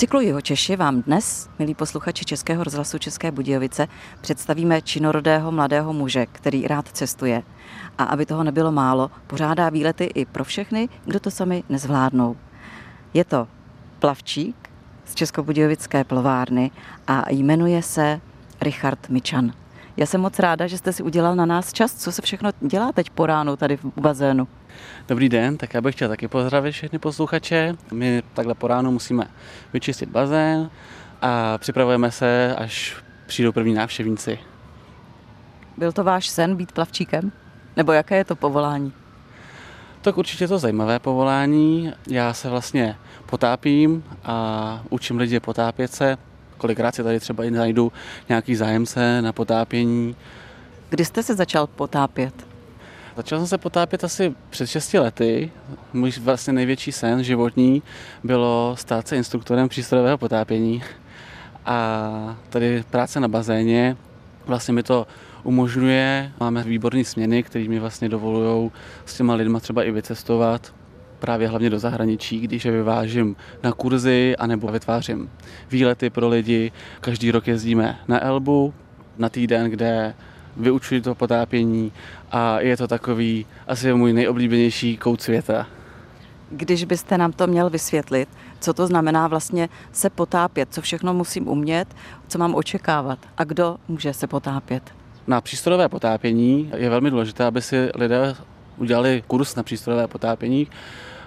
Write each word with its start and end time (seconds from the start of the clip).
cyklu 0.00 0.20
Jeho 0.20 0.40
Češi 0.40 0.76
vám 0.76 1.02
dnes, 1.02 1.48
milí 1.58 1.74
posluchači 1.74 2.24
Českého 2.24 2.64
rozhlasu 2.64 2.98
České 2.98 3.30
Budějovice, 3.30 3.88
představíme 4.20 4.82
činorodého 4.82 5.52
mladého 5.52 5.92
muže, 5.92 6.26
který 6.26 6.66
rád 6.66 6.88
cestuje. 6.92 7.42
A 7.98 8.04
aby 8.04 8.26
toho 8.26 8.44
nebylo 8.44 8.72
málo, 8.72 9.10
pořádá 9.26 9.68
výlety 9.68 10.04
i 10.04 10.24
pro 10.24 10.44
všechny, 10.44 10.88
kdo 11.04 11.20
to 11.20 11.30
sami 11.30 11.64
nezvládnou. 11.68 12.36
Je 13.14 13.24
to 13.24 13.48
plavčík 13.98 14.70
z 15.04 15.14
Českobudějovické 15.14 16.04
plovárny 16.04 16.70
a 17.06 17.30
jmenuje 17.30 17.82
se 17.82 18.20
Richard 18.60 19.08
Mičan. 19.08 19.52
Já 19.96 20.06
jsem 20.06 20.20
moc 20.20 20.38
ráda, 20.38 20.66
že 20.66 20.78
jste 20.78 20.92
si 20.92 21.02
udělal 21.02 21.36
na 21.36 21.46
nás 21.46 21.72
čas. 21.72 21.94
Co 21.94 22.12
se 22.12 22.22
všechno 22.22 22.50
dělá 22.60 22.92
teď 22.92 23.10
po 23.10 23.26
ránu 23.26 23.56
tady 23.56 23.76
v 23.76 23.84
bazénu? 23.84 24.48
Dobrý 25.08 25.28
den, 25.28 25.56
tak 25.56 25.74
já 25.74 25.80
bych 25.80 25.94
chtěl 25.94 26.08
taky 26.08 26.28
pozdravit 26.28 26.72
všechny 26.72 26.98
posluchače. 26.98 27.74
My 27.92 28.22
takhle 28.34 28.54
po 28.54 28.66
ránu 28.66 28.90
musíme 28.90 29.24
vyčistit 29.72 30.08
bazén 30.08 30.70
a 31.22 31.58
připravujeme 31.58 32.10
se, 32.10 32.54
až 32.58 32.96
přijdou 33.26 33.52
první 33.52 33.74
návštěvníci. 33.74 34.38
Byl 35.76 35.92
to 35.92 36.04
váš 36.04 36.28
sen 36.28 36.56
být 36.56 36.72
plavčíkem? 36.72 37.32
Nebo 37.76 37.92
jaké 37.92 38.16
je 38.16 38.24
to 38.24 38.36
povolání? 38.36 38.92
Tak 40.02 40.18
určitě 40.18 40.48
to 40.48 40.58
zajímavé 40.58 40.98
povolání. 40.98 41.92
Já 42.08 42.32
se 42.32 42.50
vlastně 42.50 42.96
potápím 43.26 44.04
a 44.24 44.82
učím 44.90 45.18
lidi 45.18 45.40
potápět 45.40 45.92
se. 45.92 46.18
Kolikrát 46.56 46.94
si 46.94 47.02
tady 47.02 47.20
třeba 47.20 47.44
i 47.44 47.50
najdu 47.50 47.92
nějaký 48.28 48.56
zájemce 48.56 49.22
na 49.22 49.32
potápění. 49.32 50.16
Kdy 50.90 51.04
jste 51.04 51.22
se 51.22 51.34
začal 51.34 51.66
potápět? 51.66 52.49
Začal 53.16 53.38
jsem 53.38 53.46
se 53.46 53.58
potápět 53.58 54.04
asi 54.04 54.34
před 54.50 54.66
6 54.66 54.94
lety. 54.94 55.50
Můj 55.92 56.10
vlastně 56.10 56.52
největší 56.52 56.92
sen 56.92 57.24
životní 57.24 57.82
bylo 58.24 58.74
stát 58.78 59.08
se 59.08 59.16
instruktorem 59.16 59.68
přístrojového 59.68 60.18
potápění. 60.18 60.82
A 61.66 62.36
tady 62.48 62.84
práce 62.90 63.20
na 63.20 63.28
bazéně 63.28 63.96
vlastně 64.46 64.74
mi 64.74 64.82
to 64.82 65.06
umožňuje. 65.42 66.32
Máme 66.40 66.62
výborné 66.62 67.04
směny, 67.04 67.42
které 67.42 67.68
mi 67.68 67.78
vlastně 67.78 68.08
dovolují 68.08 68.70
s 69.04 69.16
těma 69.16 69.34
lidma 69.34 69.60
třeba 69.60 69.84
i 69.84 69.90
vycestovat 69.90 70.74
právě 71.18 71.48
hlavně 71.48 71.70
do 71.70 71.78
zahraničí, 71.78 72.40
když 72.40 72.64
je 72.64 72.72
vyvážím 72.72 73.36
na 73.62 73.72
kurzy 73.72 74.36
anebo 74.38 74.68
vytvářím 74.68 75.30
výlety 75.70 76.10
pro 76.10 76.28
lidi. 76.28 76.72
Každý 77.00 77.30
rok 77.30 77.46
jezdíme 77.48 77.98
na 78.08 78.24
Elbu 78.24 78.74
na 79.18 79.28
týden, 79.28 79.70
kde 79.70 80.14
vyučuji 80.56 81.00
to 81.00 81.14
potápění 81.14 81.92
a 82.32 82.60
je 82.60 82.76
to 82.76 82.88
takový 82.88 83.46
asi 83.68 83.92
můj 83.92 84.12
nejoblíbenější 84.12 84.96
kout 84.96 85.22
světa. 85.22 85.66
Když 86.50 86.84
byste 86.84 87.18
nám 87.18 87.32
to 87.32 87.46
měl 87.46 87.70
vysvětlit, 87.70 88.28
co 88.60 88.74
to 88.74 88.86
znamená 88.86 89.28
vlastně 89.28 89.68
se 89.92 90.10
potápět, 90.10 90.68
co 90.70 90.80
všechno 90.80 91.14
musím 91.14 91.48
umět, 91.48 91.88
co 92.28 92.38
mám 92.38 92.54
očekávat 92.54 93.18
a 93.36 93.44
kdo 93.44 93.76
může 93.88 94.12
se 94.12 94.26
potápět? 94.26 94.82
Na 95.26 95.40
přístrojové 95.40 95.88
potápění 95.88 96.70
je 96.76 96.90
velmi 96.90 97.10
důležité, 97.10 97.44
aby 97.44 97.62
si 97.62 97.90
lidé 97.94 98.36
udělali 98.76 99.22
kurz 99.26 99.54
na 99.54 99.62
přístrojové 99.62 100.06
potápění. 100.06 100.68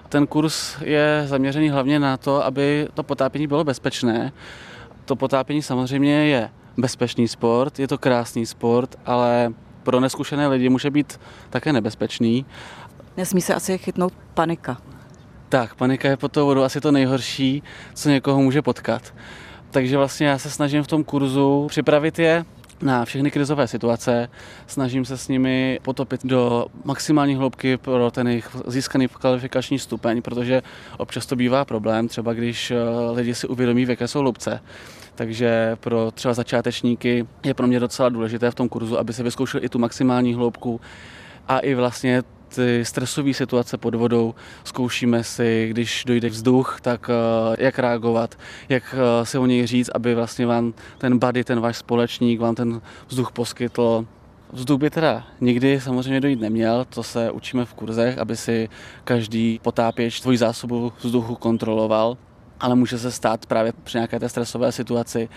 Ten 0.09 0.27
kurz 0.27 0.77
je 0.81 1.23
zaměřený 1.25 1.69
hlavně 1.69 1.99
na 1.99 2.17
to, 2.17 2.45
aby 2.45 2.87
to 2.93 3.03
potápění 3.03 3.47
bylo 3.47 3.63
bezpečné. 3.63 4.31
To 5.05 5.15
potápění 5.15 5.61
samozřejmě 5.61 6.25
je 6.25 6.49
bezpečný 6.77 7.27
sport, 7.27 7.79
je 7.79 7.87
to 7.87 7.97
krásný 7.97 8.45
sport, 8.45 8.95
ale 9.05 9.53
pro 9.83 9.99
neskušené 9.99 10.47
lidi 10.47 10.69
může 10.69 10.91
být 10.91 11.19
také 11.49 11.73
nebezpečný. 11.73 12.45
Nesmí 13.17 13.41
se 13.41 13.55
asi 13.55 13.77
chytnout 13.77 14.13
panika. 14.33 14.77
Tak, 15.49 15.75
panika 15.75 16.09
je 16.09 16.17
pod 16.17 16.31
tou 16.31 16.45
vodou 16.45 16.61
asi 16.61 16.81
to 16.81 16.91
nejhorší, 16.91 17.63
co 17.93 18.09
někoho 18.09 18.41
může 18.41 18.61
potkat. 18.61 19.13
Takže 19.71 19.97
vlastně 19.97 20.27
já 20.27 20.37
se 20.37 20.49
snažím 20.49 20.83
v 20.83 20.87
tom 20.87 21.03
kurzu 21.03 21.67
připravit 21.69 22.19
je 22.19 22.45
na 22.81 23.05
všechny 23.05 23.31
krizové 23.31 23.67
situace. 23.67 24.29
Snažím 24.67 25.05
se 25.05 25.17
s 25.17 25.27
nimi 25.27 25.79
potopit 25.81 26.25
do 26.25 26.65
maximální 26.83 27.35
hloubky 27.35 27.77
pro 27.77 28.11
ten 28.11 28.27
jejich 28.27 28.49
získaný 28.67 29.07
kvalifikační 29.07 29.79
stupeň, 29.79 30.21
protože 30.21 30.61
občas 30.97 31.25
to 31.25 31.35
bývá 31.35 31.65
problém, 31.65 32.07
třeba 32.07 32.33
když 32.33 32.71
eh, 32.71 32.77
lidi 33.11 33.35
si 33.35 33.47
uvědomí, 33.47 33.85
v 33.85 33.89
jaké 33.89 34.07
jsou 34.07 34.19
hloubce. 34.19 34.59
Takže 35.15 35.77
pro 35.79 36.11
třeba 36.11 36.33
začátečníky 36.33 37.27
je 37.43 37.53
pro 37.53 37.67
mě 37.67 37.79
docela 37.79 38.09
důležité 38.09 38.51
v 38.51 38.55
tom 38.55 38.69
kurzu, 38.69 38.99
aby 38.99 39.13
se 39.13 39.23
vyzkoušel 39.23 39.63
i 39.63 39.69
tu 39.69 39.79
maximální 39.79 40.33
hloubku 40.33 40.81
a 41.47 41.59
i 41.59 41.73
vlastně 41.75 42.23
ty 42.55 42.85
stresové 42.85 43.33
situace 43.33 43.77
pod 43.77 43.95
vodou 43.95 44.35
zkoušíme 44.63 45.23
si, 45.23 45.67
když 45.69 46.03
dojde 46.07 46.29
vzduch, 46.29 46.81
tak 46.81 47.09
eh, 47.09 47.63
jak 47.63 47.79
reagovat, 47.79 48.35
jak 48.69 48.95
eh, 48.97 49.25
se 49.25 49.39
o 49.39 49.45
něj 49.45 49.67
říct, 49.67 49.89
aby 49.93 50.15
vlastně 50.15 50.45
vám 50.45 50.73
ten 50.97 51.19
buddy, 51.19 51.43
ten 51.43 51.59
váš 51.59 51.77
společník 51.77 52.39
vám 52.39 52.55
ten 52.55 52.81
vzduch 53.07 53.31
poskytl. 53.31 54.05
Vzduch 54.51 54.79
by 54.79 54.89
teda 54.89 55.27
nikdy 55.41 55.81
samozřejmě 55.81 56.21
dojít 56.21 56.41
neměl, 56.41 56.85
to 56.89 57.03
se 57.03 57.31
učíme 57.31 57.65
v 57.65 57.73
kurzech, 57.73 58.17
aby 58.17 58.37
si 58.37 58.69
každý 59.03 59.59
potápěč 59.63 60.21
tvoji 60.21 60.37
zásobu 60.37 60.93
vzduchu 61.03 61.35
kontroloval 61.35 62.17
ale 62.63 62.75
může 62.75 62.99
se 62.99 63.11
stát 63.11 63.45
právě 63.45 63.73
při 63.83 63.97
nějaké 63.97 64.19
té 64.19 64.29
stresové 64.29 64.71
situaci, 64.71 65.29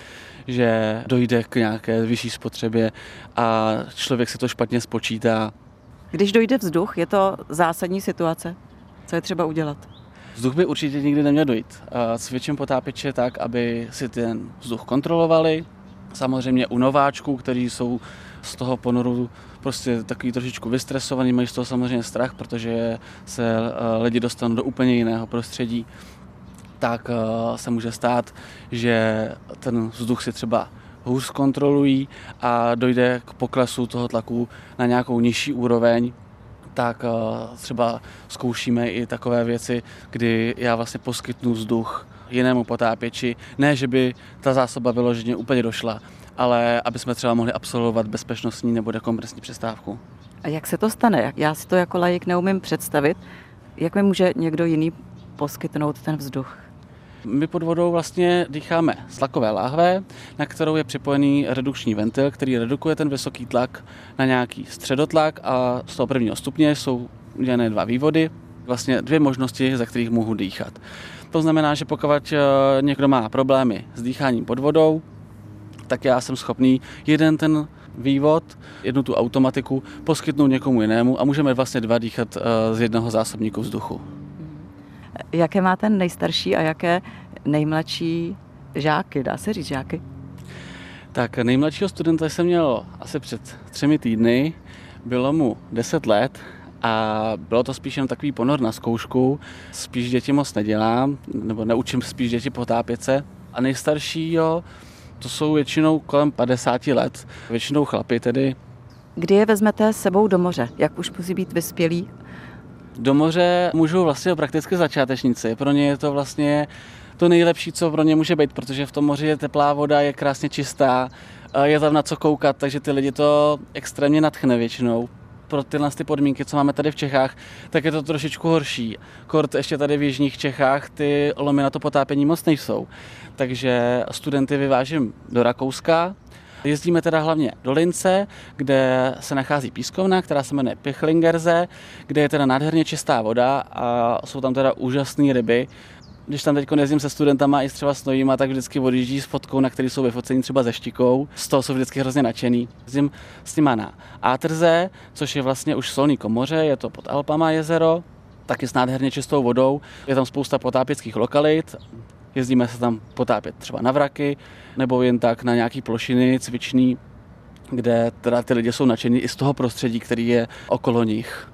že 0.47 1.03
dojde 1.07 1.43
k 1.43 1.57
nějaké 1.57 2.03
vyšší 2.03 2.31
spotřebě 2.31 2.93
a 3.37 3.73
člověk 3.95 4.29
se 4.29 4.39
to 4.39 4.49
špatně 4.49 4.81
spočítá. 4.81 5.53
Když 6.11 6.33
dojde 6.33 6.59
vzduch, 6.59 6.99
je 6.99 7.07
to 7.07 7.37
zásadní 7.49 8.01
situace. 8.01 8.57
Co 9.07 9.17
je 9.17 9.23
třeba 9.23 9.45
udělat? 9.45 9.89
Vzduch 10.35 10.55
by 10.55 10.67
určitě 10.67 11.03
nikdy 11.03 11.23
neměl 11.23 11.45
dojít. 11.45 11.83
Cvičím 12.19 12.57
potápěče 12.57 13.13
tak, 13.13 13.39
aby 13.39 13.89
si 13.91 14.09
ten 14.09 14.53
vzduch 14.61 14.83
kontrolovali. 14.83 15.65
Samozřejmě 16.13 16.67
u 16.67 16.79
nováčků, 16.79 17.37
kteří 17.37 17.71
jsou 17.71 18.01
z 18.43 18.57
toho 18.57 18.77
ponoru 18.77 19.31
prostě 19.61 20.03
takový 20.03 20.33
trošičku 20.33 20.69
vystresovaný, 20.69 21.33
mají 21.33 21.49
z 21.49 21.53
toho 21.53 21.65
samozřejmě 21.65 22.03
strach, 22.03 22.35
protože 22.35 22.99
se 23.25 23.57
eh, 23.57 24.03
lidi 24.03 24.21
dostanou 24.21 24.55
do 24.55 24.63
úplně 24.63 24.95
jiného 24.95 25.27
prostředí 25.27 25.87
tak 26.79 27.11
eh, 27.11 27.59
se 27.59 27.71
může 27.71 27.93
stát, 27.93 28.35
že 28.73 29.33
ten 29.61 29.89
vzduch 29.89 30.23
si 30.23 30.33
třeba 30.33 30.69
hůř 31.05 31.25
zkontrolují 31.25 32.09
a 32.41 32.75
dojde 32.75 33.23
k 33.25 33.35
poklesu 33.35 33.87
toho 33.87 34.09
tlaku 34.09 34.49
na 34.79 34.87
nějakou 34.87 35.21
nižší 35.21 35.53
úroveň, 35.53 36.13
tak 36.75 37.05
eh, 37.05 37.57
třeba 37.57 38.01
zkoušíme 38.29 38.89
i 38.91 39.07
takové 39.07 39.45
věci, 39.45 39.83
kdy 40.11 40.55
já 40.59 40.77
vlastně 40.77 40.99
poskytnu 40.99 41.53
vzduch 41.53 42.07
jinému 42.31 42.65
potápěči. 42.65 43.37
Ne, 43.59 43.77
že 43.77 43.89
by 43.89 44.15
ta 44.41 44.55
zásoba 44.55 44.91
vyloženě 44.91 45.37
úplně 45.37 45.63
došla, 45.63 46.01
ale 46.37 46.81
aby 46.81 46.99
jsme 46.99 47.15
třeba 47.15 47.35
mohli 47.35 47.53
absolvovat 47.53 48.07
bezpečnostní 48.07 48.73
nebo 48.73 48.93
dekompresní 48.93 49.41
přestávku. 49.41 49.99
A 50.43 50.49
jak 50.49 50.67
se 50.67 50.79
to 50.79 50.91
stane? 50.91 51.33
Já 51.37 51.55
si 51.55 51.67
to 51.69 51.77
jako 51.77 51.99
lajik 51.99 52.27
neumím 52.27 52.61
představit. 52.61 53.17
Jak 53.77 53.95
mi 53.95 54.03
může 54.03 54.33
někdo 54.37 54.65
jiný 54.65 54.93
poskytnout 55.37 56.03
ten 56.03 56.17
vzduch? 56.17 56.66
My 57.29 57.47
pod 57.47 57.63
vodou 57.63 57.93
vlastně 57.93 58.47
dýcháme 58.51 58.95
z 59.09 59.19
tlakové 59.19 59.51
láhve, 59.51 60.05
na 60.39 60.47
kterou 60.47 60.77
je 60.77 60.85
připojený 60.85 61.47
redukční 61.49 61.95
ventil, 61.95 62.31
který 62.31 62.59
redukuje 62.59 62.97
ten 62.97 63.09
vysoký 63.09 63.47
tlak 63.47 63.85
na 64.19 64.25
nějaký 64.25 64.65
středotlak 64.65 65.41
a 65.43 65.83
z 65.87 65.97
toho 65.97 66.07
prvního 66.07 66.37
stupně 66.37 66.75
jsou 66.75 67.09
udělané 67.35 67.71
dva 67.71 67.85
vývody, 67.85 68.31
vlastně 68.65 69.03
dvě 69.03 69.21
možnosti, 69.21 69.77
za 69.77 69.87
kterých 69.87 70.11
mohu 70.11 70.35
dýchat. 70.35 70.79
To 71.31 71.43
znamená, 71.43 71.75
že 71.75 71.85
pokud 71.85 72.33
eh, 72.33 72.37
někdo 72.81 73.09
má 73.09 73.29
problémy 73.29 73.85
s 73.95 74.03
dýcháním 74.03 74.45
pod 74.45 74.59
vodou, 74.59 75.03
tak 75.87 76.05
já 76.05 76.21
jsem 76.21 76.37
schopný 76.37 76.81
jeden 77.07 77.37
ten 77.37 77.69
vývod, 77.99 78.59
jednu 78.83 79.03
tu 79.03 79.15
automatiku 79.15 79.83
poskytnout 80.05 80.47
někomu 80.47 80.83
jinému 80.83 81.21
a 81.21 81.25
můžeme 81.25 81.55
vlastně 81.55 81.81
dva 81.81 81.99
dýchat 81.99 82.37
eh, 82.37 82.75
z 82.75 82.81
jednoho 82.81 83.11
zásobníku 83.11 83.61
vzduchu. 83.61 84.16
Jaké 85.33 85.61
má 85.61 85.77
ten 85.77 85.99
nejstarší 85.99 86.57
a 86.57 86.61
jaké 86.61 87.03
nejmladší 87.45 88.37
žáky, 88.75 89.23
dá 89.23 89.37
se 89.37 89.53
říct 89.53 89.67
žáky? 89.67 90.03
Tak 91.13 91.39
nejmladšího 91.39 91.89
studenta 91.89 92.29
jsem 92.29 92.47
měl 92.47 92.87
asi 93.01 93.21
před 93.21 93.59
třemi 93.71 93.99
týdny, 93.99 94.55
bylo 95.05 95.33
mu 95.33 95.57
10 95.73 96.07
let 96.07 96.39
a 96.83 97.33
bylo 97.37 97.63
to 97.63 97.75
spíš 97.75 97.97
jen 97.97 98.09
takový 98.09 98.33
ponor 98.33 98.61
na 98.61 98.73
zkoušku. 98.73 99.41
Spíš 99.73 100.11
děti 100.11 100.33
moc 100.33 100.55
nedělám, 100.55 101.19
nebo 101.35 101.65
neučím 101.65 102.03
spíš 102.03 102.31
děti 102.31 102.51
potápět 102.51 103.03
se. 103.03 103.25
A 103.53 103.61
nejstarší, 103.61 104.33
jo, 104.33 104.65
to 105.19 105.29
jsou 105.29 105.53
většinou 105.53 105.99
kolem 105.99 106.33
50 106.33 106.87
let, 106.87 107.29
většinou 107.51 107.85
chlapy 107.85 108.21
tedy. 108.21 108.57
Kdy 109.15 109.35
je 109.35 109.47
vezmete 109.47 109.93
sebou 109.93 110.29
do 110.29 110.39
moře? 110.39 110.69
Jak 110.79 110.99
už 110.99 111.11
musí 111.11 111.35
být 111.35 111.53
vyspělí 111.53 112.09
do 112.99 113.15
moře 113.15 113.71
můžou 113.75 114.05
vlastně 114.05 114.37
prakticky 114.37 114.77
začátečníci. 114.77 115.57
Pro 115.57 115.71
ně 115.71 115.87
je 115.87 115.97
to 115.97 116.13
vlastně 116.13 116.69
to 117.17 117.29
nejlepší, 117.29 117.73
co 117.73 117.91
pro 117.91 118.03
ně 118.03 118.17
může 118.17 118.37
být, 118.37 118.53
protože 118.53 118.87
v 118.87 118.93
tom 118.93 119.05
moři 119.05 119.27
je 119.27 119.37
teplá 119.37 119.73
voda, 119.73 120.01
je 120.01 120.13
krásně 120.13 120.49
čistá, 120.49 121.09
je 121.63 121.81
tam 121.81 121.95
na 121.95 122.03
co 122.03 122.17
koukat, 122.17 122.57
takže 122.57 122.81
ty 122.81 122.93
lidi 122.93 123.13
to 123.13 123.59
extrémně 123.75 124.21
natchne 124.21 124.57
většinou. 124.57 125.09
pro 125.49 125.65
tyhle 125.65 125.91
ty 125.91 126.05
podmínky, 126.05 126.45
co 126.45 126.57
máme 126.57 126.73
tady 126.73 126.91
v 126.91 126.95
Čechách, 126.95 127.37
tak 127.71 127.85
je 127.85 127.93
to 127.93 128.03
trošičku 128.03 128.49
horší. 128.49 128.99
Kort 129.27 129.55
ještě 129.55 129.79
tady 129.79 129.97
v 129.97 130.03
jižních 130.03 130.39
Čechách 130.39 130.91
ty 130.91 131.33
lomy 131.37 131.63
na 131.63 131.71
to 131.71 131.81
potápění 131.81 132.27
moc 132.27 132.45
nejsou. 132.45 132.87
Takže 133.37 134.05
studenty 134.11 134.57
vyvážím 134.57 135.13
do 135.29 135.43
Rakouska, 135.43 136.15
Jezdíme 136.65 137.03
teda 137.03 137.21
hlavně 137.21 137.53
do 137.65 137.73
Lince, 137.73 138.27
kde 138.57 139.15
se 139.21 139.35
nachází 139.35 139.71
pískovna, 139.71 140.23
která 140.23 140.43
se 140.43 140.55
jmenuje 140.55 140.77
Pichlingerze, 140.77 141.69
kde 142.07 142.21
je 142.21 142.29
teda 142.29 142.47
nádherně 142.47 142.85
čistá 142.85 143.23
voda 143.23 143.61
a 143.73 144.27
jsou 144.27 144.41
tam 144.41 144.55
teda 144.55 144.73
úžasné 144.73 145.33
ryby. 145.33 145.69
Když 146.27 146.43
tam 146.43 146.55
teď 146.55 146.69
jezdím 146.77 147.01
se 147.01 147.11
studentama 147.11 147.63
i 147.63 147.69
třeba 147.69 147.95
s 147.95 148.05
novýma, 148.05 148.37
tak 148.37 148.51
vždycky 148.51 148.81
odjíždí 148.81 149.21
s 149.21 149.25
fotkou, 149.25 149.61
na 149.61 149.71
který 149.71 149.91
jsou 149.91 150.03
vyfocení 150.03 150.43
třeba 150.43 150.63
ze 150.63 150.73
štikou. 150.73 151.29
Z 151.35 151.49
toho 151.49 151.63
jsou 151.63 151.75
vždycky 151.75 152.01
hrozně 152.01 152.23
nadšený. 152.23 152.69
Jezdím 152.85 153.11
s 153.45 153.57
nima 153.57 153.75
na 153.75 153.95
Átrze, 154.23 154.91
což 155.13 155.37
je 155.37 155.43
vlastně 155.43 155.77
už 155.77 155.91
solní 155.91 156.17
komoře, 156.17 156.57
je 156.57 156.77
to 156.77 156.91
pod 156.91 157.09
Alpama 157.09 157.51
jezero, 157.51 158.03
taky 158.47 158.69
s 158.69 158.75
nádherně 158.75 159.11
čistou 159.11 159.43
vodou. 159.43 159.81
Je 160.07 160.15
tam 160.15 160.27
spousta 160.27 160.59
potápěckých 160.59 161.17
lokalit, 161.17 161.77
jezdíme 162.37 162.69
se 162.69 162.79
tam 162.79 163.01
potápět 163.15 163.55
třeba 163.55 163.83
na 163.83 163.93
vraky, 163.93 164.37
nebo 164.77 165.03
jen 165.03 165.19
tak 165.19 165.43
na 165.45 165.55
nějaký 165.55 165.83
plošiny 165.83 166.41
cvičný, 166.41 166.99
kde 167.71 168.13
teda 168.21 168.43
ty 168.43 168.55
lidi 168.55 168.73
jsou 168.73 168.85
nadšení 168.85 169.21
i 169.21 169.29
z 169.29 169.37
toho 169.37 169.55
prostředí, 169.55 170.01
který 170.01 170.29
je 170.29 170.49
okolo 170.69 171.05
nich. 171.05 171.49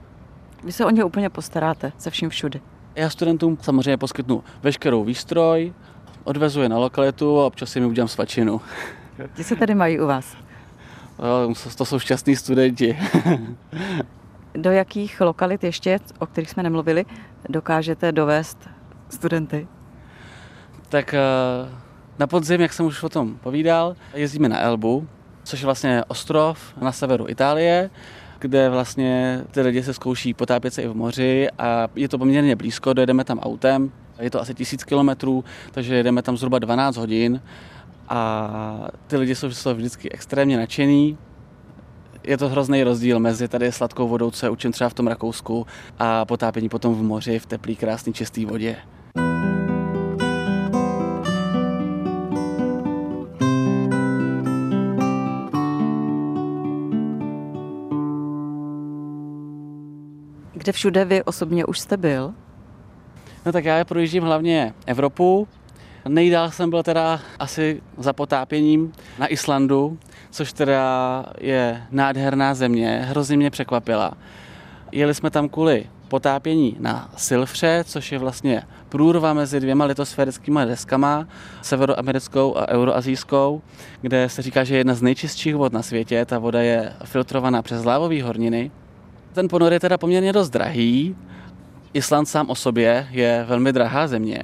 Vy 0.65 0.73
se 0.73 0.85
o 0.85 0.91
ně 0.91 1.05
úplně 1.05 1.31
postaráte, 1.31 1.93
se 1.99 2.11
vším 2.11 2.31
všude. 2.31 2.61
Já 2.95 3.11
studentům 3.11 3.59
samozřejmě 3.61 3.97
poskytnu 3.97 4.45
veškerou 4.63 5.05
výstroj, 5.05 5.73
odvezu 6.25 6.61
je 6.61 6.69
na 6.69 6.79
lokalitu 6.79 7.41
a 7.41 7.47
občas 7.47 7.77
jim 7.77 7.85
udělám 7.85 8.09
svačinu. 8.09 8.61
Ti 9.37 9.45
se 9.45 9.57
tady 9.57 9.75
mají 9.75 10.01
u 10.01 10.07
vás? 10.07 10.37
To 11.77 11.85
jsou 11.85 11.99
šťastní 11.99 12.37
studenti. 12.37 12.99
Do 14.55 14.71
jakých 14.71 15.21
lokalit 15.21 15.65
ještě, 15.65 15.99
o 16.19 16.27
kterých 16.27 16.51
jsme 16.51 16.63
nemluvili, 16.63 17.05
dokážete 17.49 18.13
dovést 18.13 18.69
studenty? 19.09 19.69
Tak 20.93 21.15
eh, 21.15 21.21
na 22.19 22.27
podzim, 22.27 22.61
jak 22.61 22.73
jsem 22.73 22.87
už 22.87 23.03
o 23.03 23.09
tom 23.09 23.39
povídal, 23.43 23.97
jezdíme 24.15 24.49
na 24.49 24.61
Elbu, 24.61 25.09
což 25.45 25.61
je 25.61 25.65
vlastně 25.65 26.05
ostrov 26.09 26.75
na 26.81 26.93
severu 26.93 27.29
Itálie, 27.29 27.91
kde 28.39 28.71
vlastně 28.71 29.43
ty 29.51 29.61
lidi 29.61 29.83
se 29.83 29.95
zkouší 29.95 30.35
potápět 30.35 30.75
se 30.75 30.83
i 30.83 30.89
v 30.89 30.95
moři 30.95 31.49
a 31.59 31.89
je 31.97 32.09
to 32.09 32.19
poměrně 32.19 32.57
blízko, 32.57 32.93
dojedeme 32.93 33.25
tam 33.25 33.39
autem, 33.39 33.93
je 34.19 34.31
to 34.31 34.41
asi 34.41 34.55
tisíc 34.55 34.85
kilometrů, 34.85 35.45
takže 35.71 35.95
jedeme 35.95 36.23
tam 36.23 36.37
zhruba 36.37 36.59
12 36.59 36.97
hodin 36.97 37.43
a 38.09 38.89
ty 39.07 39.17
lidi 39.17 39.35
jsou 39.35 39.75
vždycky 39.75 40.13
extrémně 40.13 40.57
nadšení. 40.57 41.19
Je 42.25 42.39
to 42.39 42.49
hrozný 42.49 42.85
rozdíl 42.85 43.21
mezi 43.21 43.49
tady 43.49 43.73
sladkou 43.73 44.09
vodou, 44.09 44.31
co 44.31 44.47
je 44.47 44.51
učím 44.51 44.73
třeba 44.73 44.91
v 44.91 44.95
tom 44.95 45.07
Rakousku, 45.07 45.67
a 45.99 46.25
potápění 46.25 46.69
potom 46.69 46.95
v 46.95 47.03
moři, 47.03 47.39
v 47.39 47.47
teplý, 47.47 47.77
krásný, 47.77 48.13
čistý 48.13 48.47
vodě. 48.47 48.77
Kde 60.63 60.73
všude 60.73 61.05
vy 61.05 61.23
osobně 61.23 61.65
už 61.65 61.79
jste 61.79 61.97
byl? 61.97 62.35
No 63.47 63.53
tak 63.53 63.65
já 63.65 63.85
projíždím 63.85 64.23
hlavně 64.23 64.75
Evropu. 64.87 65.49
Nejdál 66.09 66.51
jsem 66.51 66.71
byl 66.71 66.83
teda 66.83 67.21
asi 67.39 67.83
za 67.99 68.13
potápěním 68.13 68.93
na 69.19 69.27
Islandu, 69.27 69.99
což 70.31 70.53
teda 70.53 71.27
je 71.41 71.83
nádherná 71.91 72.55
země, 72.55 73.05
hrozně 73.09 73.37
mě 73.37 73.51
překvapila. 73.51 74.13
Jeli 74.93 75.15
jsme 75.15 75.31
tam 75.31 75.49
kvůli 75.49 75.87
potápění 76.09 76.77
na 76.81 77.11
Silfře, 77.17 77.85
což 77.87 78.13
je 78.13 78.19
vlastně 78.19 78.63
průrva 78.89 79.33
mezi 79.33 79.61
dvěma 79.61 79.85
litosférickými 79.85 80.61
deskama, 80.67 81.27
severoamerickou 81.63 82.57
a 82.57 82.69
euroazijskou, 82.69 83.63
kde 84.01 84.29
se 84.29 84.43
říká, 84.43 84.65
že 84.65 84.75
je 84.75 84.79
jedna 84.79 84.95
z 84.95 85.03
nejčistších 85.03 85.57
vod 85.57 85.73
na 85.73 85.83
světě. 85.83 86.25
Ta 86.25 86.39
voda 86.39 86.63
je 86.63 86.93
filtrovaná 87.05 87.63
přes 87.63 87.85
lávové 87.85 88.23
horniny 88.23 88.71
ten 89.33 89.49
ponor 89.49 89.73
je 89.73 89.81
teda 89.81 89.99
poměrně 89.99 90.33
dost 90.33 90.51
drahý. 90.51 91.17
Island 91.93 92.27
sám 92.27 92.51
o 92.51 92.55
sobě 92.55 93.07
je 93.11 93.45
velmi 93.49 93.73
drahá 93.73 94.07
země. 94.07 94.43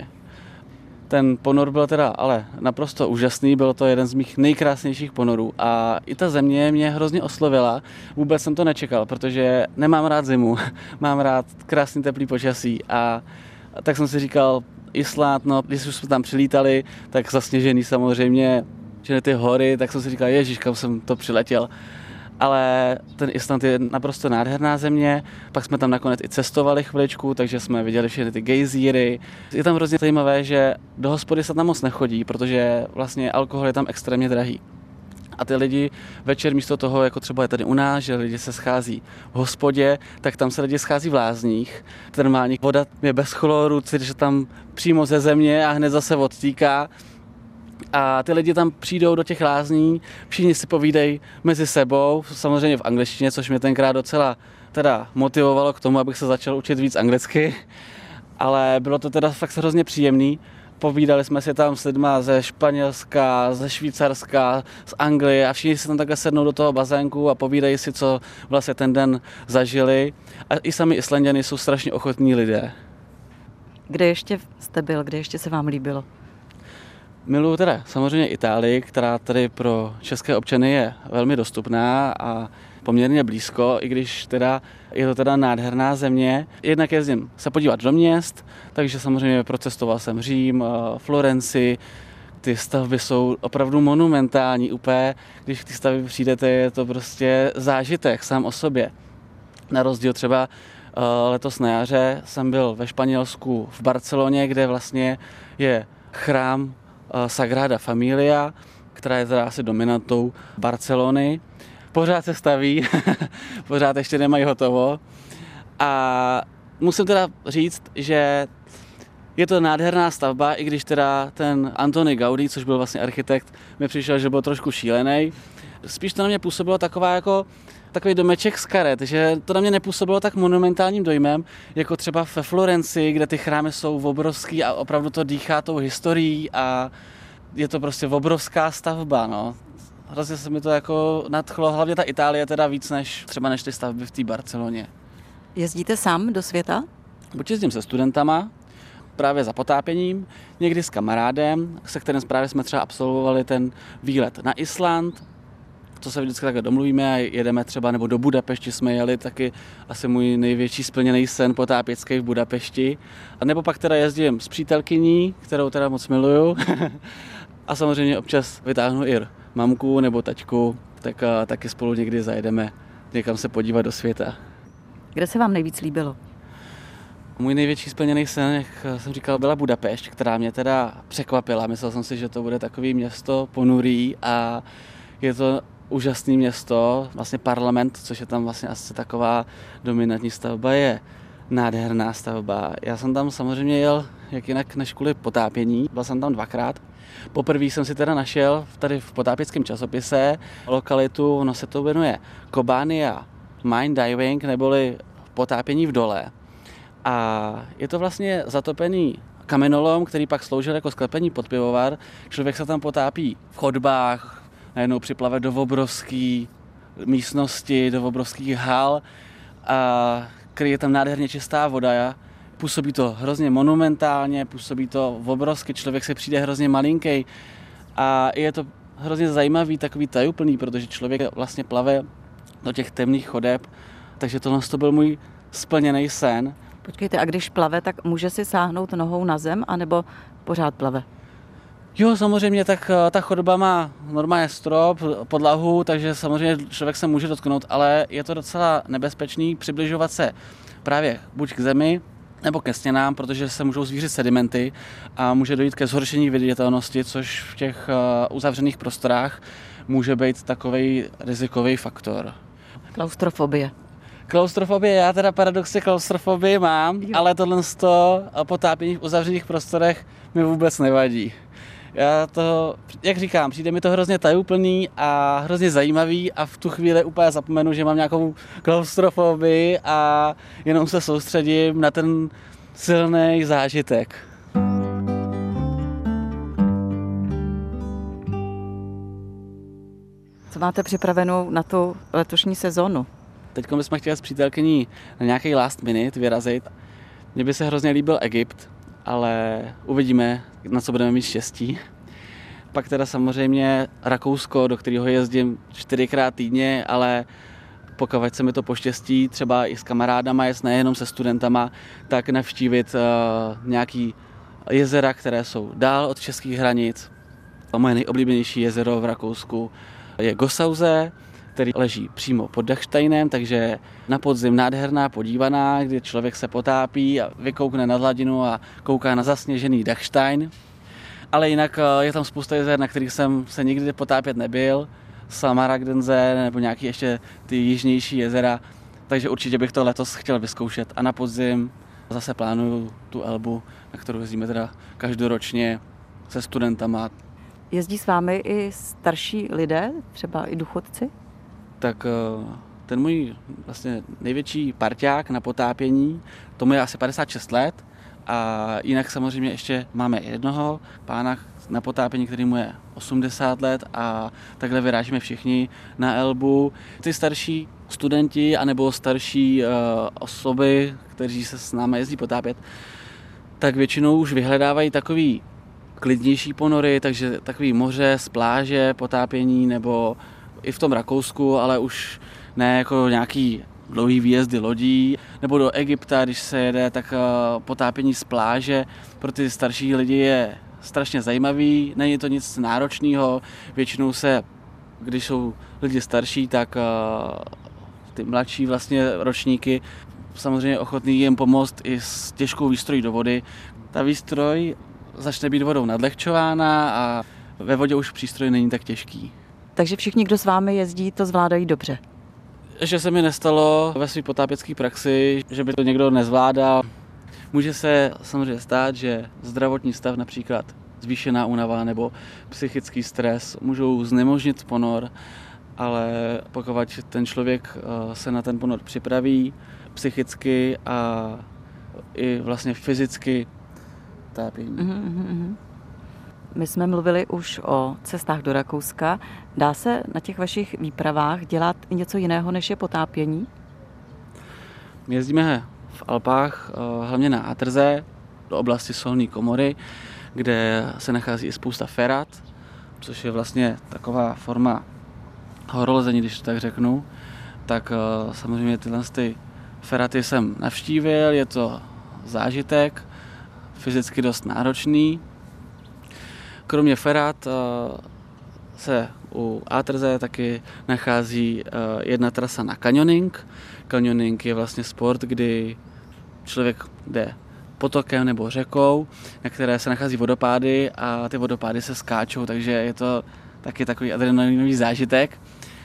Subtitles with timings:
[1.09, 6.01] Ten ponor byl teda ale naprosto úžasný, byl to jeden z mých nejkrásnějších ponorů a
[6.07, 7.83] i ta země mě hrozně oslovila.
[8.17, 10.57] Vůbec jsem to nečekal, protože nemám rád zimu,
[11.01, 13.23] mám rád krásný teplý počasí a
[13.83, 14.63] tak jsem si říkal,
[14.93, 18.65] Island, no, když jsme tam přilítali, tak zasněžený samozřejmě,
[19.03, 21.69] že ty hory, tak jsem si říkal, ježiš, kam jsem to přiletěl
[22.41, 25.23] ale ten Island je naprosto nádherná země.
[25.53, 29.21] Pak jsme tam nakonec i cestovali chviličku, takže jsme viděli všechny ty gejzíry.
[29.53, 33.73] Je tam hrozně zajímavé, že do hospody se tam moc nechodí, protože vlastně alkohol je
[33.73, 34.61] tam extrémně drahý.
[35.39, 35.91] A ty lidi
[36.25, 39.03] večer místo toho, jako třeba je tady u nás, že lidi se schází
[39.33, 41.85] v hospodě, tak tam se lidi schází v lázních.
[42.11, 46.89] Termální voda je bez chloru, že tam přímo ze země a hned zase odtýká
[47.93, 52.83] a ty lidi tam přijdou do těch lázní, všichni si povídají mezi sebou, samozřejmě v
[52.85, 54.37] angličtině, což mě tenkrát docela
[54.73, 57.55] teda motivovalo k tomu, abych se začal učit víc anglicky,
[58.39, 60.39] ale bylo to teda fakt hrozně příjemný.
[60.79, 65.89] Povídali jsme si tam s lidma ze Španělska, ze Švýcarska, z Anglie a všichni se
[65.89, 70.13] tam takhle sednou do toho bazénku a povídají si, co vlastně ten den zažili.
[70.51, 72.73] A i sami Islanděni jsou strašně ochotní lidé.
[73.89, 76.05] Kde ještě jste byl, kde ještě se vám líbilo?
[77.29, 82.49] Miluju teda samozřejmě Itálii, která tady pro české občany je velmi dostupná a
[82.83, 86.47] poměrně blízko, i když teda je to teda nádherná země.
[86.63, 91.79] Jednak jezdím se podívat do měst, takže samozřejmě procestoval jsem Řím, eh, Florenci,
[92.41, 98.45] ty stavby jsou opravdu monumentální, úplně, když ty stavby přijdete, je to prostě zážitek sám
[98.45, 98.91] o sobě.
[99.71, 105.19] Na rozdíl třeba eh, letos na jaře jsem byl ve Španělsku v Barceloně, kde vlastně
[105.59, 106.75] je chrám
[107.27, 108.55] Sagrada Familia,
[108.93, 111.41] která je teda asi dominantou Barcelony.
[111.93, 112.87] Pořád se staví,
[113.67, 115.01] pořád ještě nemají hotovo.
[115.79, 116.43] A
[116.81, 118.47] musím teda říct, že
[119.37, 123.89] je to nádherná stavba, i když teda ten Antony Gaudí, což byl vlastně architekt, mi
[123.89, 125.33] přišel, že byl trošku šílený.
[125.87, 127.47] Spíš to na mě působilo taková jako
[127.93, 132.43] takový domeček z karet, že to na mě nepůsobilo tak monumentálním dojmem, jako třeba ve
[132.43, 136.91] Florenci, kde ty chrámy jsou obrovský a opravdu to dýchá tou historií a
[137.55, 139.55] je to prostě obrovská stavba, no.
[140.09, 143.73] Hrozně se mi to jako nadchlo, hlavně ta Itálie teda víc než třeba než ty
[143.73, 144.87] stavby v té Barceloně.
[145.57, 146.85] Jezdíte sám do světa?
[147.35, 148.51] Buď jezdím se studentama,
[149.17, 150.27] právě za potápěním,
[150.61, 153.71] někdy s kamarádem, se kterým právě jsme třeba absolvovali ten
[154.03, 155.25] výlet na Island,
[156.01, 159.53] to se vždycky takhle domluvíme a jedeme třeba, nebo do Budapešti jsme jeli, taky
[159.89, 162.99] asi můj největší splněný sen potápěcký v Budapešti.
[163.41, 166.57] A nebo pak teda jezdím s přítelkyní, kterou teda moc miluju.
[167.67, 169.21] a samozřejmě občas vytáhnu i
[169.55, 172.73] mamku nebo taťku, tak a, taky spolu někdy zajedeme
[173.15, 174.35] někam se podívat do světa.
[175.15, 176.17] Kde se vám nejvíc líbilo?
[177.39, 181.67] Můj největší splněný sen, jak jsem říkal, byla Budapešť, která mě teda překvapila.
[181.67, 184.63] Myslel jsem si, že to bude takový město ponurý a
[185.23, 189.47] je to úžasné město, vlastně parlament, což je tam vlastně asi taková
[189.85, 191.01] dominantní stavba, je
[191.51, 192.73] nádherná stavba.
[192.83, 196.83] Já jsem tam samozřejmě jel, jak jinak než kvůli potápění, byl jsem tam dvakrát.
[197.33, 202.19] Poprvé jsem si teda našel tady v potápěckém časopise lokalitu, ono se to jmenuje
[202.51, 203.27] Kobania
[203.65, 204.99] Mine Diving, neboli
[205.35, 206.31] potápění v dole.
[207.05, 211.99] A je to vlastně zatopený kamenolom, který pak sloužil jako sklepení pod pivovar.
[212.29, 214.38] Člověk se tam potápí v chodbách,
[214.77, 216.45] najednou připlave do obrovské
[217.05, 219.03] místnosti, do obrovských hal
[219.67, 222.15] a kryje tam nádherně čistá voda.
[222.57, 227.27] Působí to hrozně monumentálně, působí to obrovsky, člověk se přijde hrozně malinký
[227.97, 232.03] a je to hrozně zajímavý, takový tajuplný, protože člověk vlastně plave
[232.63, 233.67] do těch temných chodeb,
[234.19, 235.19] takže tohle to byl můj
[235.51, 236.55] splněný sen.
[236.83, 240.05] Počkejte, a když plave, tak může si sáhnout nohou na zem, anebo
[240.45, 241.03] pořád plave?
[241.99, 247.29] Jo, samozřejmě, tak eh, ta chodba má normálně strop, podlahu, takže samozřejmě člověk se může
[247.29, 250.33] dotknout, ale je to docela nebezpečný přibližovat se
[250.83, 252.01] právě buď k zemi,
[252.43, 254.73] nebo ke stěnám, protože se můžou zvířit sedimenty
[255.17, 259.43] a může dojít ke zhoršení viditelnosti, což v těch eh, uzavřených prostorách
[259.89, 262.35] může být takový rizikový faktor.
[262.93, 263.71] Klaustrofobie.
[264.27, 267.09] Klaustrofobie, já teda paradoxně klaustrofobii mám, jo.
[267.15, 271.33] ale tohle z toho potápění v uzavřených prostorech mi vůbec nevadí.
[271.99, 276.71] Já to, jak říkám, přijde mi to hrozně tajuplný a hrozně zajímavý a v tu
[276.71, 282.29] chvíli úplně zapomenu, že mám nějakou klaustrofobii a jenom se soustředím na ten
[282.75, 284.15] silný zážitek.
[290.51, 293.07] Co máte připravenou na tu letošní sezonu?
[293.53, 294.89] Teď bychom chtěli s přítelkyní
[295.21, 296.65] na nějaký last minute vyrazit.
[297.35, 298.69] Mně by se hrozně líbil Egypt,
[299.09, 301.79] ale uvidíme, na co budeme mít štěstí.
[302.73, 307.25] Pak teda samozřejmě Rakousko, do kterého jezdím čtyřikrát týdně, ale
[307.97, 311.73] pokud se mi to poštěstí, třeba i s kamarádama, jest nejenom se studentama,
[312.09, 314.15] tak navštívit uh, nějaký
[314.71, 317.11] jezera, které jsou dál od českých hranic.
[317.73, 319.71] A moje nejoblíbenější jezero v Rakousku
[320.19, 321.13] je Gosauze,
[321.59, 327.31] který leží přímo pod Dachsteinem, takže na podzim nádherná podívaná, kdy člověk se potápí a
[327.39, 330.51] vykoukne na hladinu a kouká na zasněžený Dachstein.
[331.33, 334.89] Ale jinak eh, je tam spousta jezer, na kterých jsem se nikdy potápět nebyl.
[335.29, 338.61] Samaragdenze nebo nějaký ještě ty jižnější jezera.
[339.07, 340.93] Takže určitě bych to letos chtěl vyzkoušet.
[340.97, 341.73] A na podzim
[342.11, 343.63] zase plánuju tu Elbu,
[343.93, 345.81] na kterou jezdíme teda každoročně
[346.29, 347.11] se studentama.
[347.71, 351.11] Jezdí s vámi i starší lidé, třeba i důchodci?
[351.79, 352.45] Tak eh,
[352.87, 356.23] ten můj vlastně největší parťák na potápění,
[356.57, 357.85] tomu je asi 56 let
[358.27, 364.33] a jinak samozřejmě ještě máme jednoho pána na potápění, který mu je 80 let a
[364.59, 365.69] takhle vyrážíme všichni
[365.99, 366.73] na Elbu.
[367.01, 369.71] Ty starší studenti anebo starší uh,
[370.21, 372.57] osoby, kteří se s námi jezdí potápět,
[373.59, 375.43] tak většinou už vyhledávají takový
[375.95, 380.17] klidnější ponory, takže takový moře z pláže, potápění nebo
[380.63, 382.21] i v tom Rakousku, ale už
[382.57, 388.15] ne jako nějaký dlouhý výjezdy lodí, nebo do Egypta, když se jede, tak eh, potápění
[388.15, 388.85] z pláže
[389.19, 393.43] pro ty starší lidi je strašně zajímavý, není to nic náročného,
[393.77, 394.43] většinou se,
[395.01, 396.81] když jsou lidi starší, tak eh,
[398.15, 399.81] ty mladší vlastně ročníky
[400.39, 403.43] samozřejmě ochotný jim pomoct i s těžkou výstrojí do vody.
[403.91, 404.77] Ta výstroj
[405.15, 407.23] začne být vodou nadlehčována a
[407.59, 409.33] ve vodě už přístroj není tak těžký.
[409.79, 411.99] Takže všichni, kdo s vámi jezdí, to zvládají dobře.
[412.81, 416.83] Že se mi nestalo ve své potápěcké praxi, že by to někdo nezvládal.
[417.53, 422.13] Může se samozřejmě stát, že zdravotní stav, například zvýšená únava nebo
[422.49, 425.11] psychický stres, můžou znemožnit ponor,
[425.77, 426.11] ale
[426.53, 426.75] pokud
[427.09, 429.55] ten člověk eh, se na ten ponor připraví
[429.95, 431.29] psychicky a
[432.15, 433.47] i vlastně fyzicky
[434.33, 434.77] tápění.
[434.77, 435.68] Mm-hmm.
[436.55, 439.21] My jsme mluvili už o cestách do Rakouska.
[439.57, 443.47] Dá se na těch vašich výpravách dělat něco jiného, než je potápění?
[445.07, 448.05] My jezdíme v Alpách, eh, hlavně na Atrze,
[448.49, 449.77] do oblasti Solní komory,
[450.35, 452.29] kde se nachází i spousta ferat,
[453.01, 454.85] což je vlastně taková forma
[455.71, 457.05] horolezení, když to tak řeknu,
[457.67, 457.93] tak
[458.27, 459.37] uh, samozřejmě tyhle ty
[459.81, 461.81] feraty jsem navštívil, je to
[462.25, 463.05] zážitek,
[463.75, 465.21] fyzicky dost náročný.
[466.69, 467.53] Kromě ferat uh,
[468.77, 473.47] se u Atrze taky nachází uh, jedna trasa na canyoning.
[473.89, 475.77] Canyoning je vlastně sport, kdy
[476.45, 477.35] člověk jde
[477.79, 479.07] potokem nebo řekou,
[479.45, 483.25] na které se nachází vodopády a ty vodopády se skáčou, takže je to
[483.61, 485.39] taky takový adrenalinový zážitek.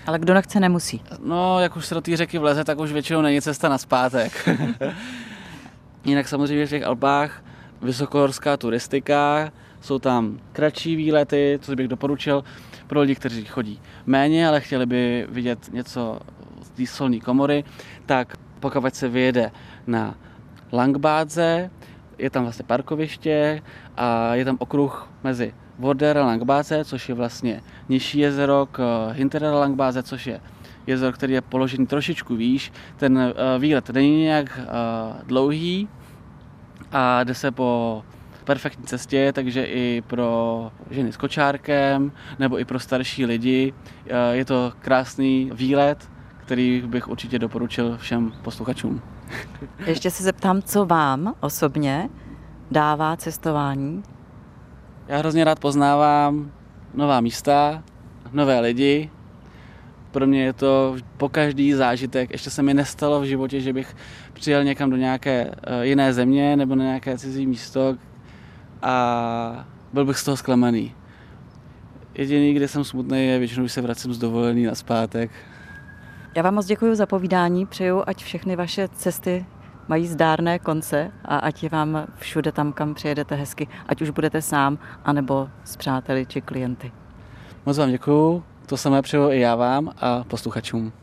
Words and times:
Ale 0.05 0.19
kdo 0.19 0.33
nechce, 0.33 0.59
nemusí. 0.59 1.01
No, 1.25 1.59
jak 1.59 1.75
už 1.75 1.85
se 1.85 1.95
do 1.95 2.01
té 2.01 2.17
řeky 2.17 2.37
vleze, 2.37 2.63
tak 2.63 2.79
už 2.79 2.91
většinou 2.91 3.21
není 3.21 3.41
cesta 3.41 3.69
na 3.69 3.77
zpátek. 3.77 4.49
Jinak 6.05 6.27
samozřejmě 6.27 6.65
v 6.65 6.69
těch 6.69 6.83
Alpách 6.83 7.43
vysokohorská 7.81 8.57
turistika, 8.57 9.51
jsou 9.83 9.99
tam 9.99 10.39
kratší 10.53 10.95
výlety, 10.95 11.59
co 11.61 11.75
bych 11.75 11.87
doporučil 11.87 12.43
pro 12.87 13.01
lidi, 13.01 13.15
kteří 13.15 13.45
chodí 13.45 13.79
méně, 14.05 14.47
ale 14.47 14.61
chtěli 14.61 14.85
by 14.85 15.27
vidět 15.29 15.73
něco 15.73 16.19
z 16.61 16.69
té 16.69 16.85
solní 16.85 17.21
komory, 17.21 17.63
tak 18.05 18.37
pokud 18.59 18.95
se 18.95 19.09
vyjede 19.09 19.51
na 19.87 20.15
Langbádze, 20.71 21.69
je 22.17 22.29
tam 22.29 22.43
vlastně 22.43 22.65
parkoviště 22.65 23.61
a 23.97 24.35
je 24.35 24.45
tam 24.45 24.57
okruh 24.59 25.09
mezi 25.23 25.53
Vorder 25.79 26.17
a 26.17 26.25
Langbáze, 26.25 26.85
což 26.85 27.09
je 27.09 27.15
vlastně 27.15 27.61
nižší 27.89 28.19
jezero 28.19 28.65
k 28.71 29.09
Hinterera 29.11 29.59
Langbáze, 29.59 30.03
což 30.03 30.27
je 30.27 30.41
jezero, 30.87 31.13
který 31.13 31.33
je 31.33 31.41
položený 31.41 31.87
trošičku 31.87 32.35
výš. 32.35 32.71
Ten 32.97 33.17
eh, 33.17 33.59
výlet 33.59 33.89
není 33.89 34.23
nějak 34.23 34.59
eh, 34.59 34.67
dlouhý 35.25 35.87
a 36.91 37.23
jde 37.23 37.33
se 37.33 37.51
po 37.51 38.03
perfektní 38.43 38.85
cestě, 38.85 39.31
takže 39.35 39.63
i 39.63 40.03
pro 40.07 40.71
ženy 40.91 41.12
s 41.12 41.17
kočárkem 41.17 42.12
nebo 42.39 42.59
i 42.59 42.65
pro 42.65 42.79
starší 42.79 43.25
lidi 43.25 43.73
eh, 44.07 44.35
je 44.35 44.45
to 44.45 44.73
krásný 44.79 45.51
výlet, 45.53 46.09
který 46.38 46.83
bych 46.85 47.07
určitě 47.07 47.39
doporučil 47.39 47.97
všem 47.97 48.33
posluchačům. 48.41 49.01
Ještě 49.85 50.12
se 50.12 50.23
zeptám, 50.23 50.62
co 50.62 50.85
vám 50.85 51.33
osobně 51.39 52.09
dává 52.71 53.17
cestování? 53.17 54.03
Já 55.07 55.17
hrozně 55.17 55.43
rád 55.43 55.59
poznávám 55.59 56.51
nová 56.93 57.21
místa, 57.21 57.83
nové 58.31 58.59
lidi. 58.59 59.09
Pro 60.12 60.27
mě 60.27 60.43
je 60.43 60.53
to 60.53 60.95
po 61.17 61.29
každý 61.29 61.73
zážitek. 61.73 62.31
Ještě 62.31 62.50
se 62.50 62.62
mi 62.63 62.73
nestalo 62.73 63.21
v 63.21 63.23
životě, 63.23 63.62
že 63.62 63.73
bych 63.73 63.95
přijel 64.33 64.63
někam 64.63 64.89
do 64.89 64.97
nějaké 64.97 65.51
eh, 65.63 65.85
jiné 65.85 66.13
země 66.13 66.55
nebo 66.55 66.75
na 66.75 66.83
nějaké 66.83 67.17
cizí 67.17 67.47
místo 67.47 67.95
a 68.83 69.65
byl 69.93 70.05
bych 70.05 70.17
z 70.17 70.23
toho 70.23 70.37
zklamaný. 70.37 70.95
Jediný, 72.15 72.53
kde 72.53 72.67
jsem 72.67 72.83
smutný, 72.83 73.27
je 73.27 73.39
většinou, 73.39 73.63
když 73.63 73.71
se 73.71 73.81
vracím 73.81 74.13
z 74.13 74.17
dovolený 74.17 74.65
na 74.65 74.75
zpátek. 74.75 75.31
Já 76.35 76.43
vám 76.43 76.53
moc 76.53 76.65
děkuji 76.65 76.95
za 76.95 77.05
povídání, 77.05 77.65
přeju, 77.65 78.03
ať 78.07 78.23
všechny 78.23 78.55
vaše 78.55 78.87
cesty 78.87 79.45
mají 79.87 80.07
zdárné 80.07 80.59
konce 80.59 81.11
a 81.25 81.37
ať 81.37 81.63
je 81.63 81.69
vám 81.69 82.07
všude 82.15 82.51
tam, 82.51 82.73
kam 82.73 82.93
přijedete 82.93 83.35
hezky, 83.35 83.67
ať 83.87 84.01
už 84.01 84.09
budete 84.09 84.41
sám, 84.41 84.79
anebo 85.05 85.50
s 85.63 85.77
přáteli 85.77 86.25
či 86.25 86.41
klienty. 86.41 86.91
Moc 87.65 87.77
vám 87.77 87.89
děkuji, 87.89 88.43
to 88.65 88.77
samé 88.77 89.01
přeju 89.01 89.29
i 89.29 89.39
já 89.39 89.55
vám 89.55 89.91
a 90.01 90.24
posluchačům. 90.24 91.02